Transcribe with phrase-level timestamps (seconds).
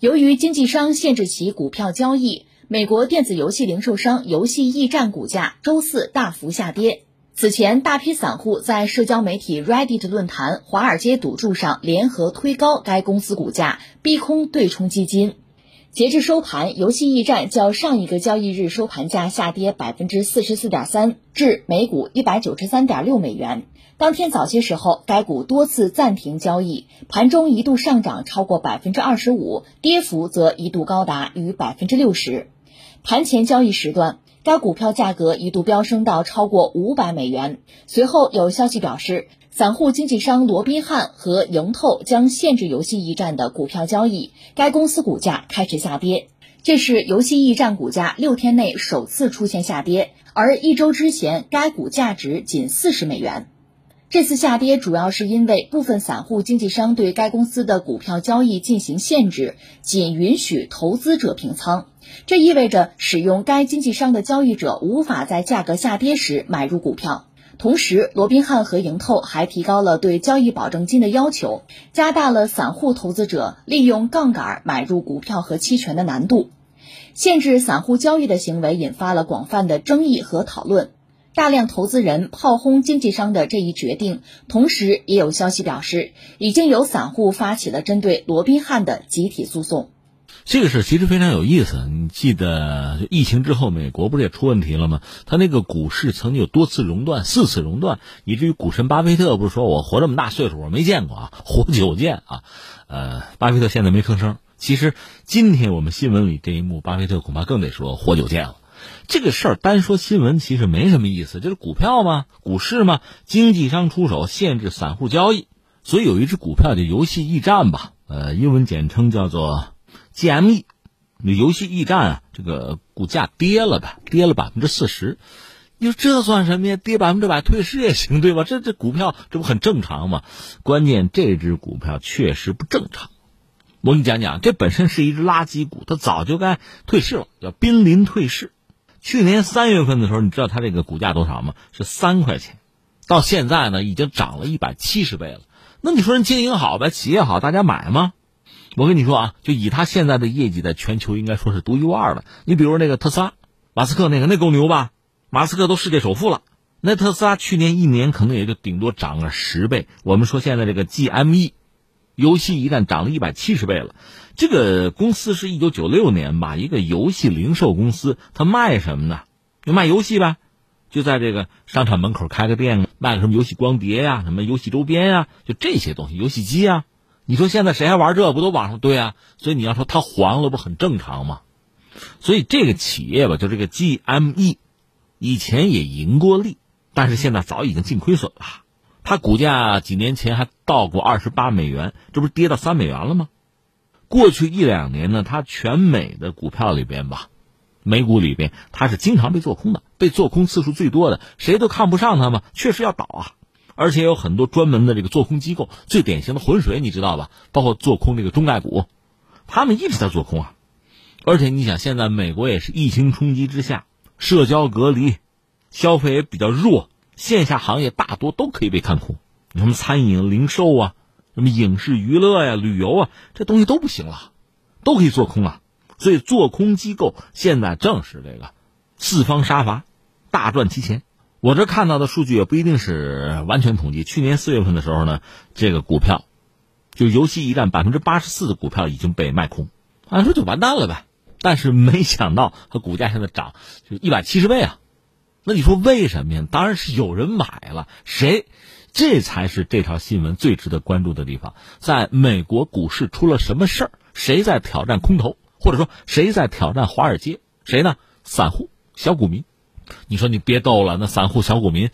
[0.00, 7.02] 由于经纪商限制其股票交易，美国电子游戏零售商游戏驿站股价周四大幅下跌。
[7.34, 15.34] 此前，大批散户在社交媒体 Reddit 论坛“华尔街赌注”上联合推高该公司股价，逼空对冲基金。
[15.90, 23.64] 截至收盘，游戏驿站较上一个交易日收盘价下跌百分之四十四点三，至每股一百九十三点六美元。
[23.98, 32.48] 当天早些时候，该股多次暂停交易，盘中一度上涨超过百分之二十五，跌幅则一度高达逾百分之六十。
[33.02, 37.58] 盘前交易时段，该股票价格一度飙升到超过五百美元。
[37.88, 46.28] 随后有消息表示，散户经纪商罗宾汉和盈透将限制游戏驿站的股票交易，该公司股价开始下跌。
[46.62, 53.48] 这是游戏驿站股价六天内首次出现下跌，而一周之前该股价值仅四十美元。
[54.10, 61.88] 这次下跌主要是因为部分散户经纪商对该公司的股票交易进行限制，仅允许投资者平仓。
[62.24, 67.26] 这意味着使用该经纪商的交易者无法在价格下跌时买入股票。
[67.58, 76.48] 同时，罗宾汉和盈透还提高了对交易保证金的要求，加大了散户投资者利用杠杆买入股票和期权的难度。
[77.12, 80.92] 限制散户交易的行为引发了广泛的争议和讨论。
[81.38, 89.90] 大量投资人炮轰经纪商的这一决定，同时也有消息表示，已经有散户发起了针对罗宾汉的集体诉讼。
[90.44, 91.86] 这个事其实非常有意思。
[91.88, 95.00] 你记得疫情之后，美国不是也出问题了吗？
[95.26, 102.42] 他那个股市曾经有多次熔断，四次熔断，以至于股神巴菲特不是说我活这么大岁数，我没见过啊， 活久见啊。
[102.88, 104.38] 呃，巴菲特现在没吭声。
[104.56, 104.92] 其实
[105.24, 108.56] 今天我们新闻里这一幕，巴菲特恐怕更得说活久见了。
[109.06, 115.48] 这个事儿单说新闻其实没什么意思，就是股票嘛，股市嘛，经纪商出手限制散户交易，
[115.82, 119.74] 所以有一只股票叫游戏驿站吧，呃，英文简称叫做
[120.14, 120.64] GME，
[121.22, 125.18] 那游戏驿站啊，这个股价跌了吧，跌了百分之四十，
[125.78, 126.76] 你说这算什么呀？
[126.76, 128.44] 跌百分之百退市也行对吧？
[128.44, 130.22] 这这股票这不很正常吗？
[130.62, 133.10] 关键这只股票确实不正常，
[133.80, 138.52] 我给你讲讲，这本身是一只垃圾股，它早就该退市了，要濒临退市。
[139.08, 141.54] 去年三月份的时候，你知道它这个股价多少吗？
[141.72, 142.58] 是三块钱，
[143.06, 145.40] 到现在呢，已经涨了一百七十倍了。
[145.80, 148.12] 那你说人经营好呗，企业好，大家买吗？
[148.76, 152.24] 我跟你说啊，就以他现在的业绩，在全球应该说是独一无二的。
[152.44, 153.32] 你比如那个特斯拉，
[153.72, 154.90] 马斯克那个，那够牛吧？
[155.30, 156.42] 马斯克都世界首富了，
[156.82, 159.88] 那特斯拉去年一年可能也就顶多涨了十倍。
[160.04, 161.52] 我们说现在这个 GME。
[162.14, 163.94] 游戏一旦涨了一百七十倍了，
[164.38, 169.22] 这个公司是一九九六年吧，一个游戏零售公司，它卖什么呢？
[169.64, 170.36] 就卖游戏呗，
[170.90, 176.84] 就在这个商场门口开个店，卖个什么游戏光碟呀，什么游戏周边呀，就这些东西，游戏机啊。
[177.24, 178.32] 你说现在谁还玩这？
[178.32, 179.16] 不都网上对啊？
[179.38, 181.40] 所以你要说它黄了，不很正常吗？
[182.20, 184.58] 所以这个企业吧，就这个 GME，
[185.18, 186.58] 以前也盈过利，
[186.94, 188.44] 但是现在早已经净亏损了。
[189.02, 193.28] 它股价几年前还到过二十八美元，这不是跌到三美元了吗？
[194.08, 197.28] 过去一两年呢，它全美的股票里边吧，
[197.82, 203.32] 美股里边它是经常被做空的，被做空次数最多的，谁都看不上它嘛，确实要倒啊！
[203.74, 207.30] 而且有很多专门的这个做空机构，最典型的浑水你知道吧？
[207.52, 208.86] 包括做空这个中概股，
[209.46, 210.54] 他们一直在做空啊！
[211.24, 213.84] 而且你想，现在美国也是疫情冲击之下，
[214.16, 215.16] 社交隔离，
[215.70, 216.88] 消费也比较弱。
[217.16, 219.16] 线下行业大多都可以被看空，
[219.54, 220.94] 什么餐饮、零售啊，
[221.38, 224.32] 什么影视娱乐呀、旅游啊，这东西都不行了，
[224.82, 225.60] 都可以做空啊。
[225.96, 228.50] 所以做空机构现在正是这个
[228.96, 229.84] 四方杀伐，
[230.32, 231.02] 大赚其钱。
[231.38, 234.02] 我这看到的数据也不一定是完全统计。
[234.02, 235.20] 去年四月份的时候呢，
[235.54, 236.24] 这个股票
[236.90, 239.68] 就游戏驿站百分之八十四的股票已经被卖空，
[240.08, 241.04] 按说就完蛋了呗。
[241.40, 243.54] 但是没想到它股价现在涨
[243.88, 244.80] 就一百七十倍啊。
[245.44, 246.44] 那你说为什么呀？
[246.50, 248.46] 当然是有人买了，谁？
[248.92, 251.54] 这才是这条新闻最值得关注的地方。
[251.78, 253.90] 在美国股市出了什么事儿？
[254.14, 255.36] 谁在挑战空头？
[255.60, 257.40] 或者说谁在挑战华尔街？
[257.64, 257.96] 谁呢？
[258.24, 259.44] 散户、小股民。
[260.06, 261.90] 你说你别逗了，那散户、小股民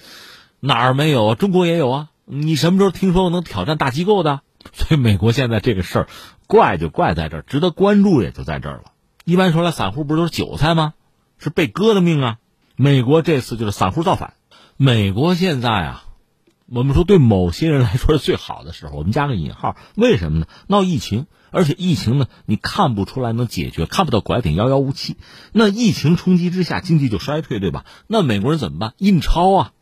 [0.61, 1.35] 哪儿没有啊？
[1.35, 2.09] 中国也有啊。
[2.25, 4.41] 你什么时候听说过能挑战大机构的？
[4.73, 6.09] 所以美国现在这个事儿
[6.47, 8.93] 怪就怪在这儿，值得关注也就在这儿了。
[9.25, 10.95] 一般说来，散户不都是韭菜吗？
[11.39, 12.39] 是被割的命啊。
[12.77, 14.35] 美国这次就是散户造反。
[14.77, 16.05] 美国现在啊，
[16.67, 19.77] 我们说对某些人来说是最好的时候，我们加个引号。
[19.97, 20.47] 为什么呢？
[20.67, 25.17] 闹疫情，而且疫情呢，你看不出来能解决，看不到拐点，遥遥无期。
[25.53, 27.85] 那疫情冲击之下，经济就衰退，对吧？
[28.07, 28.95] 那美国人怎么办？
[28.97, 29.73] 印钞啊，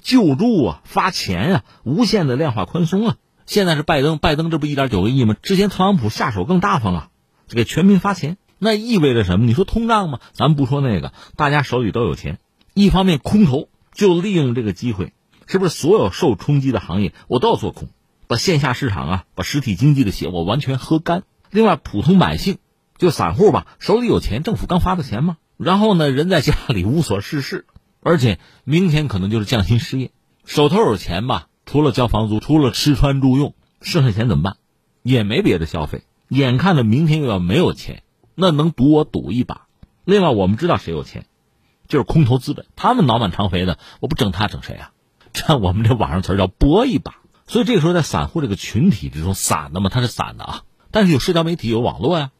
[0.00, 3.16] 救助啊，发钱啊，无限的量化宽松啊。
[3.46, 5.36] 现在是拜登，拜登这不一点九个亿吗？
[5.42, 7.08] 之前特朗普下手更大方啊。
[7.48, 9.46] 给全民发钱，那意味着什么？
[9.46, 10.20] 你说通胀吗？
[10.32, 12.38] 咱们不说那个，大家手里都有钱。
[12.72, 15.12] 一方面，空头就利用这个机会，
[15.46, 17.88] 是不是所有受冲击的行业我都要做空，
[18.26, 21.24] 把线下市场啊，把实体经济的血我完全喝干。
[21.50, 22.58] 另外，普通百姓
[22.96, 25.36] 就散户吧，手里有钱，政府刚发的钱嘛。
[25.58, 27.66] 然后呢，人在家里无所事事，
[28.00, 30.10] 而且明天可能就是降薪失业，
[30.44, 34.56] 手头有钱吧，除了交房租，除了吃穿住用，剩下钱怎么办？
[35.02, 36.04] 也没别的消费。
[36.28, 38.02] 眼看着明天又要没有钱，
[38.34, 39.66] 那能赌我赌一把。
[40.04, 41.26] 另外，我们知道谁有钱，
[41.86, 44.92] 就是空头资本，他们脑满肠肥的，我不整他整谁啊？
[45.32, 47.16] 这我们这网上词儿叫搏一把。
[47.46, 50.62] 所以这个时候，在散户这个群体之中，散的嘛，它是散的啊。
[50.90, 52.30] 但是有社交媒体，有网络呀，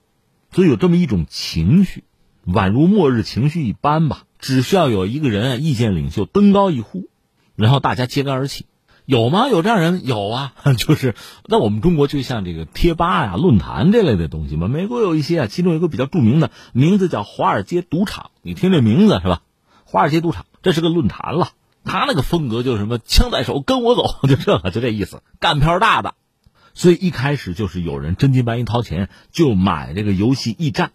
[0.52, 2.04] 所以有这么一种情绪，
[2.46, 4.24] 宛如末日情绪一般吧。
[4.38, 7.08] 只需要有一个人意见领袖登高一呼，
[7.56, 8.66] 然后大家揭竿而起。
[9.04, 9.48] 有吗？
[9.48, 10.06] 有这样人？
[10.06, 11.14] 有啊， 就是
[11.46, 14.68] 那我们中国就像这个贴吧呀、论坛这类的东西嘛。
[14.68, 18.30] 美国有一些啊，其中有一个比较著名的，名字叫华尔街赌场。
[18.42, 19.42] 你听这名字是吧？
[19.84, 21.50] 华尔街赌场，这是个论坛了。
[21.84, 26.14] 他那个风格就是什么，枪在手，跟我走，就这个， 就这意思，干票大的。
[26.74, 30.92] 所以一开始就是有人真金白银掏钱就买这个游戏驿站，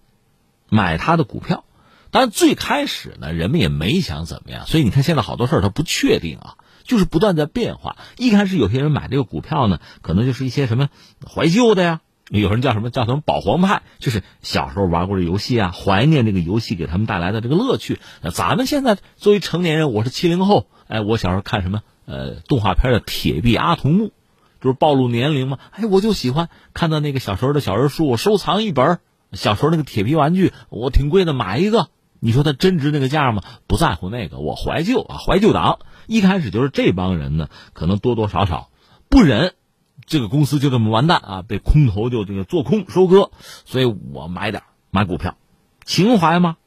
[0.69, 1.63] 买他的股票。
[2.09, 4.65] 但最开始呢，人们也没想怎么样。
[4.65, 6.55] 所以你看，现在好多事儿他不确定啊。
[6.83, 7.97] 就是不断在变化。
[8.15, 10.87] 一开始有些人买这个股票呢，可能就是一些什么
[11.29, 11.99] 怀旧的呀，
[12.29, 17.99] 有人叫什么叫什么保皇派，就是小时候玩过这游戏啊，怀念这个游戏给他们带来的这个乐趣。
[18.21, 24.05] 那咱们现在作为成年人，我是七零后，哎，我小时候看什么呃动画片的《铁臂阿童木》，
[24.61, 25.57] 就是暴露年龄嘛。
[25.71, 28.99] 哎，我就喜欢看到那个小时候的小人书，我收藏一本。
[29.33, 31.89] 小时候那个铁皮玩具，我挺贵的，买一个。
[32.19, 33.43] 你说它真值那个价吗？
[33.67, 35.79] 不在乎那个，我怀旧啊，怀旧党。
[36.07, 38.69] 一开始就是这帮人呢，可能多多少少
[39.09, 39.53] 不忍
[40.05, 43.31] 这个公司就这么完蛋啊，被空头就这个做空收割，
[43.65, 45.35] 所以我买点买股票，
[45.85, 46.57] 情怀吗？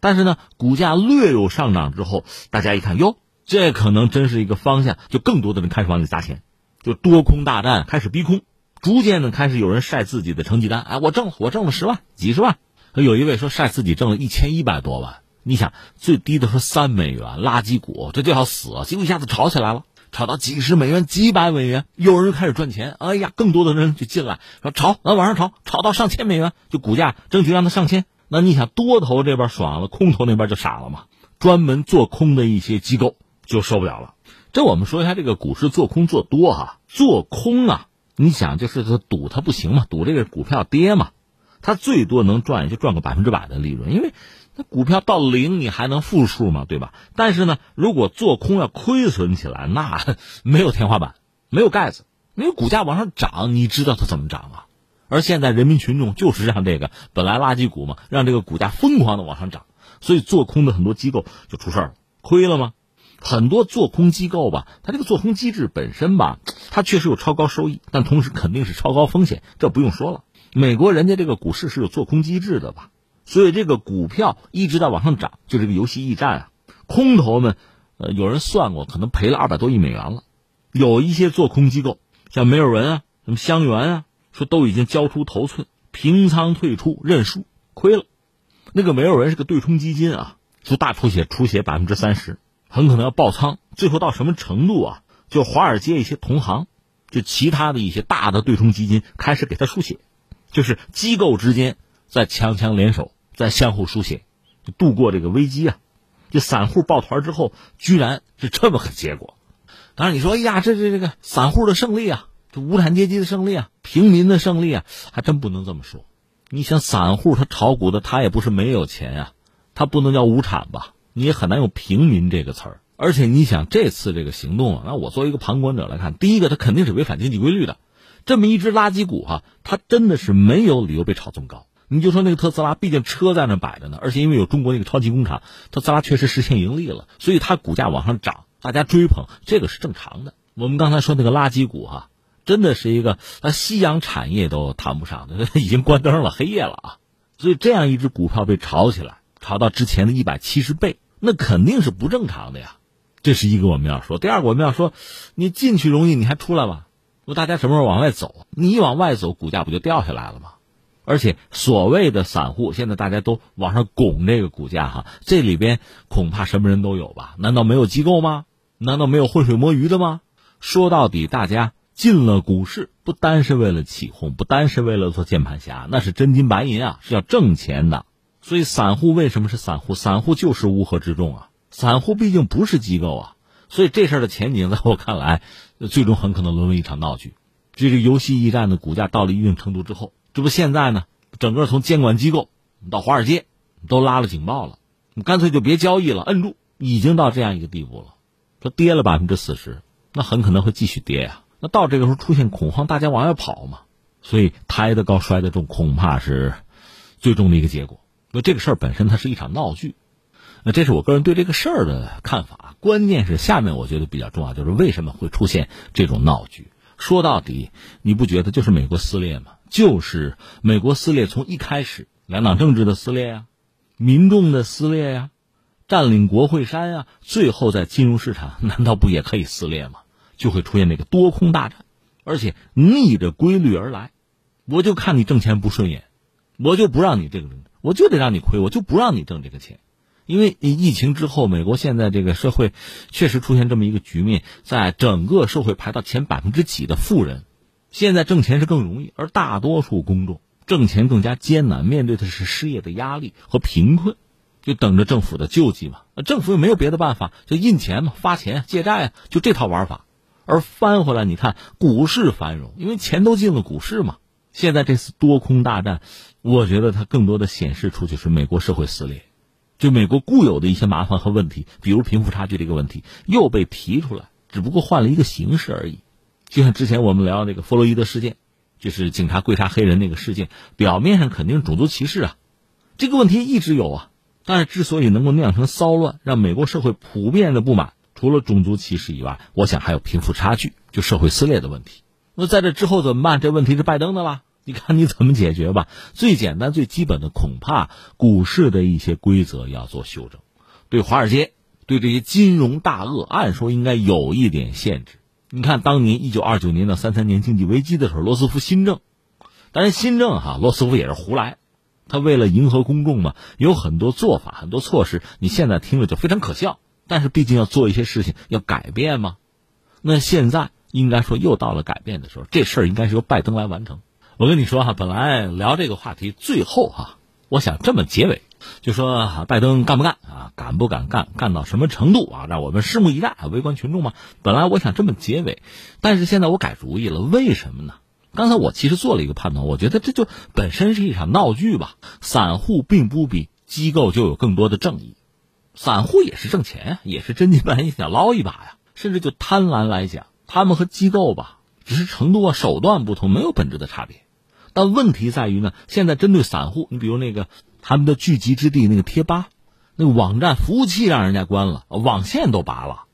[0.00, 6.42] 但是呢，股价略有上涨之后，大家一看哟，这可能真是一个方向，就更多的人开始往里砸钱，
[6.82, 8.40] 就多空大战开始逼空，
[8.80, 12.56] 逐渐的开始有人晒自己的成绩单，哎，我挣，我挣了十万、几十万，
[12.94, 15.16] 有一位说晒自己挣了一千一百多万。
[15.42, 28.04] 你想最低的说三美元垃圾股，这就要死，结果一下子炒起来了，炒到几十美元、几百美元，有人开始赚钱，哎呀，更多的人就进来说炒，那往上炒，炒到上千美元，就股价争取让它上千。
[28.28, 31.04] 那你想多头这边爽了，空头那边就傻了嘛？
[31.38, 34.14] 专门做空的一些机构就受不了了。
[34.52, 37.86] 这我们说一下这个股市做空做多哈，做空啊，
[38.16, 41.10] 你想就是他赌它不行嘛，赌这个股票跌嘛，
[41.62, 44.12] 它最多能赚就赚个百分之百的利润，因为。
[44.56, 46.64] 那股票到零，你还能负数吗？
[46.68, 46.92] 对吧？
[47.16, 51.14] 但是呢，如果做空要亏损起来，那 没有天花板，
[51.48, 52.04] 没有盖子。
[52.34, 54.66] 因为股价往上涨，你知道它怎么涨啊？
[55.08, 59.66] 而现在人民群众就是让这个本来垃圾股嘛，让这个股价疯狂的往上涨，
[60.00, 62.72] 所以做空的很多机构就出事儿了，亏了吗？
[63.20, 66.38] 很多做空机构吧，它这个做空机制本身吧，
[66.70, 70.24] 它确实有超高收益，但同时肯定是超高风险，这不用说了。
[70.54, 72.90] 美国人家这个股市是有做空机制的吧？
[73.30, 76.50] 所以这个股票一直在往上涨，就这个游戏驿站啊，
[76.86, 77.56] 空头们，
[77.96, 80.24] 呃，有人算过，可能赔了二百多亿美元了。
[80.72, 88.02] 有一些做空机构，像梅尔文啊、什么香园啊，说都已经交出头寸，平仓退出认输，亏了。
[88.72, 93.60] 那个梅尔文是个对冲基金啊，就大出血，出血百分之三十，很可能要爆仓。
[93.76, 95.02] 最后到什么程度啊？
[95.28, 96.66] 就华尔街一些同行，
[97.10, 100.00] 就其他的一些大的对冲基金开始给他输血，
[100.50, 101.76] 就是机构之间
[102.08, 103.12] 在强强联手。
[103.40, 104.26] 在相互输血，
[104.76, 105.78] 度过这个危机啊！
[106.30, 109.38] 这散户抱团之后，居然是这么个结果。
[109.94, 116.04] 当然，你说，哎呀，这这这个散户的胜利啊，这无产阶级的胜利啊，平民的胜利啊，还真不能这么说。
[116.50, 119.32] 你想，散户他炒股的，他也不是没有钱呀，
[119.74, 120.92] 他不能叫无产吧？
[121.14, 122.80] 你也很难用平民这个词儿。
[122.96, 127.78] 而且，你想这次这个行动啊，那我作为一个旁观者来看，第一个，他肯定是违反经济规律的。
[128.26, 131.64] 这么一只垃圾股哈，它真的是没有理由被炒这么高。
[131.92, 135.42] 你就说那个特斯拉，毕竟车在那摆着呢，而且因为有中国那个超级工厂，
[135.72, 140.34] 特斯拉确实实现盈利了，所以它股价往上涨，大家追捧，这个是正常的。
[140.54, 142.08] 我们刚才说那个垃圾股哈，
[142.44, 146.96] 真的是一个，它夕阳产业都谈不上， 已经关灯了，黑夜了啊。
[147.38, 152.76] 所以这样一只股票被炒起来，炒到之前的一百七十倍，那肯定是不正常的呀。
[153.22, 154.18] 这是一个我们要说。
[154.18, 154.92] 第二个我们要说，
[155.34, 156.84] 你进去容易，你还出来吗？
[157.26, 158.46] 说大家什么时候往外走？
[158.50, 160.52] 你一往外走，股价不就掉下来了吗？
[161.10, 167.34] 而且所谓的散户，现在大家都往上拱这个股价哈，这里边恐怕什么人都有吧？
[167.36, 168.44] 难道没有机构吗？
[168.78, 170.20] 难道没有浑水摸鱼的吗？
[170.60, 178.06] 说到底，大家进了股市，不单是为了起哄，不单是为了做键盘侠，那是真金白银啊，是要挣钱的。
[178.40, 179.96] 所以，散户为什么是散户？
[179.96, 181.50] 散户就是乌合之众啊！
[181.70, 183.36] 散户毕竟不是机构啊，
[183.68, 185.42] 所以这事儿的前景，在我看来，
[185.90, 187.34] 最终很可能沦为一场闹剧。
[187.72, 191.04] 这个游戏驿站的股价到了一定程度之后，这不现在呢？
[191.38, 192.50] 整个从监管机构
[192.90, 193.46] 到华尔街，
[193.88, 194.78] 都拉了警报了，
[195.14, 198.14] 你干脆就别交易了，摁住，已经到这样一个地步了。
[198.60, 199.80] 说跌了百分之四十，
[200.12, 201.42] 那很可能会继续跌呀。
[201.60, 203.80] 那到这个时候出现恐慌，大家往外跑嘛，
[204.20, 206.54] 所以抬得高摔得重，恐怕是
[207.18, 208.00] 最终的一个结果。
[208.32, 209.94] 那这个事儿本身它是一场闹剧，
[210.62, 212.76] 那这是我个人对这个事儿的看法。
[212.80, 216.70] 关键是下面我觉得比较重要，就是为什么会出现这种闹剧？
[217.00, 217.70] 说到底，
[218.02, 219.54] 你不觉得就是美国撕裂吗？
[219.68, 223.46] 就是美国撕裂，从一开始两党政治的撕裂呀，
[223.96, 225.30] 民众的撕裂呀，
[225.88, 230.00] 占领国会山呀，最后在金融市场， 难道不也可以撕裂吗？
[230.36, 231.84] 就会出现那个多空大战，
[232.22, 234.12] 而且逆着规律而来。
[234.66, 236.04] 我就看你挣钱不顺眼，
[236.58, 237.48] 我就不让你这个。
[237.82, 239.80] 我就得让你亏，我就不让你挣这个钱，
[240.30, 242.72] 因为疫情之后，美国现在这个社会
[243.10, 247.44] 确实出现这么一个局面，在整个社会排到前百分之几的富人，
[247.90, 254.14] 现在挣钱是更容易，而大多数公众挣钱更加艰难，面对的是失业的压力和贫困，
[254.62, 256.02] 就等着政府的救济嘛。
[256.24, 260.04] 政府又没有别的办法，就印钱嘛，发钱借债啊，就这套玩法。
[260.44, 264.18] 而翻回来，你看股市繁荣，因为钱都进了股市嘛。
[264.52, 266.00] 现在这次多空大战。
[266.42, 269.24] 我觉得它更多的显示出就是美国社会撕裂，
[269.80, 275.98] 就美国固有的一些麻烦和问题，比如贫富差距这个问题又被提出来，只不过换了一个形式而已。
[276.48, 278.36] 就像之前我们聊那个弗洛伊德事件，
[278.78, 282.36] 就是警察跪杀黑人那个事件，表面上肯定种族歧视啊，
[282.98, 284.10] 这个问题一直有啊。
[284.44, 292.02] 但是之所以能够酿成骚乱，让美国社会普遍的不满，除了种族歧视以外，我想还有贫富差距，就社会撕裂的问题。
[292.34, 293.40] 那在这之后怎么办？
[293.40, 294.42] 这问题是拜登的了。
[294.70, 295.88] 你看你怎么解决吧？
[296.12, 300.40] 最简单、最基本的，恐怕股市的一些规则要做修正，
[300.88, 301.54] 对华尔街、
[301.86, 305.18] 对这些金融大鳄，按说应该有一点限制。
[305.48, 309.00] 你看当年一九二九年到三三年经济危机的时候，罗斯福新政，
[309.72, 311.56] 当然新政哈，罗斯福也是胡来，
[312.06, 319.34] 他为了迎合公众嘛，有很多做法、很多措施，你现在听了就非常可笑，但是毕竟要做一些事情，要改变嘛。
[320.00, 323.98] 那现在应该说又到了改变的时候，这事儿应该是由拜登来完成。
[324.40, 327.18] 我跟你说哈，本来聊这个话题，最后哈，
[327.50, 328.40] 我想这么结尾，
[328.80, 334.14] 就说拜登干不干啊，敢不敢干，干到什么程度啊，让我们拭目以待啊，围观群众嘛。
[334.40, 335.60] 本来我想这么结尾，
[336.00, 337.96] 但是现在我改主意了，为什么呢？
[338.34, 341.96] 刚才我其实做了一个判断，我觉得这就本身是一场闹剧吧。
[342.22, 345.16] 散户并不比机构就有更多的正义，
[345.74, 348.76] 散户也是挣钱呀，也是真金白银想捞一把呀。
[348.94, 354.24] 甚至就贪婪来讲，他们和机构吧，只是程度啊手段不同，没有本质的差别。
[354.72, 357.48] 但问题在于呢，现在针对散户，你比如那个
[357.82, 359.48] 他们的聚集之地那个贴吧，
[359.96, 363.04] 那个网站服务器让人家关了，网线都拔了，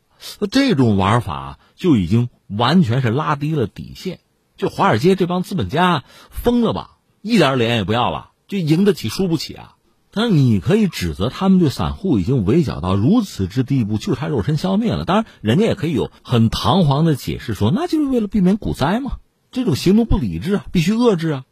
[0.51, 4.21] 这种玩法就已经完全是拉低了底线。
[4.57, 6.99] 就华尔街这帮资本家疯了吧？
[7.21, 9.73] 一点脸也不要了，就赢得起输不起啊！
[10.13, 15.05] 但是你可以指责他们对散户已经围剿到如此之地步，就差肉身消灭了。
[15.05, 19.19] 当然，人家也可以有很堂皇的解释，说那就是为了避免股灾嘛。
[19.57, 21.45] 这种行动不理智啊，必须遏制啊！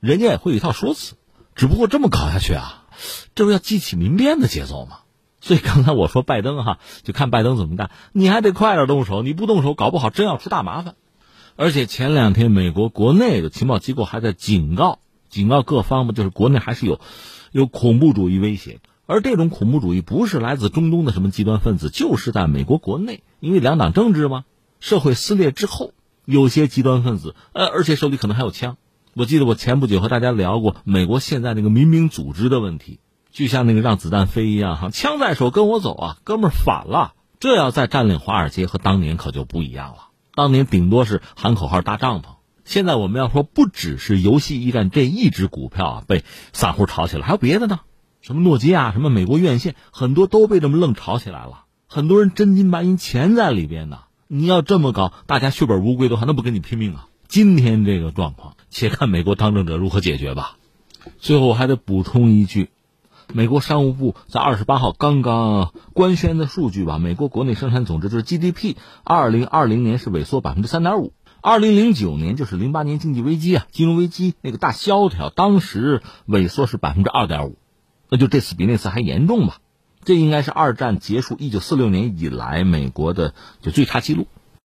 [0.00, 1.16] 人家也会有一套说辞，
[1.54, 2.86] 只不过这么搞下去啊，
[3.34, 5.00] 这不要激起民变的节奏吗？
[5.42, 10.94] 所以刚才我说拜登哈，就看拜登怎么干，你还得快点动手，你不动手，搞不好真要出大麻烦。
[11.54, 14.98] 而且前两天美国国内的情报机构还在警告，
[15.28, 16.98] 警告各方嘛，就是国内还是有
[17.52, 24.46] 有恐怖主义威胁，而这种恐怖主义不是来自中东的什么极端分子，就是在美国国内，因为两党政治嘛，
[24.80, 25.92] 社会撕裂之后。
[26.30, 28.76] 有些极端分子，呃，而且手里可能还有枪。
[29.14, 33.00] 我记得我前不久和大家聊过美国现在那个民兵组织的问题，
[33.32, 37.14] 就像那个让子弹飞一样，哈，枪在手跟我走啊，哥们儿反了。
[37.40, 40.10] 这要再占领华尔街和当年可就不一样了。
[40.34, 46.22] 当年顶多是喊口号搭帐篷，现在我们要说不只是游戏驿站这一只股票啊被
[46.52, 47.80] 散户炒起来，还有别的呢，
[48.20, 51.64] 什么诺基亚、什么美国院线，很多都被这么愣炒起来了。
[51.88, 53.98] 很多人真金白银钱在里边呢。
[54.32, 57.08] 你要这么搞，大家血本无归的话，那不跟你拼命啊？
[57.26, 60.56] 今天这个状况，且看美国当政者如何解决吧。
[61.18, 62.70] 最后我还得补充一句，
[63.34, 77.58] 美国商务部在二十八号刚刚官宣的数据吧，美国国内生产总值就是 GDP，二零二零年是萎缩百分之三点五，二零零九年就是零八年经济危机啊，金融危机那个大萧条，当时萎缩是百分之二点五，
[78.08, 79.58] 那就这次比那次还严重吧。
[80.04, 84.26] 这应该是二战结束一九四六年以来美国的就最差记录。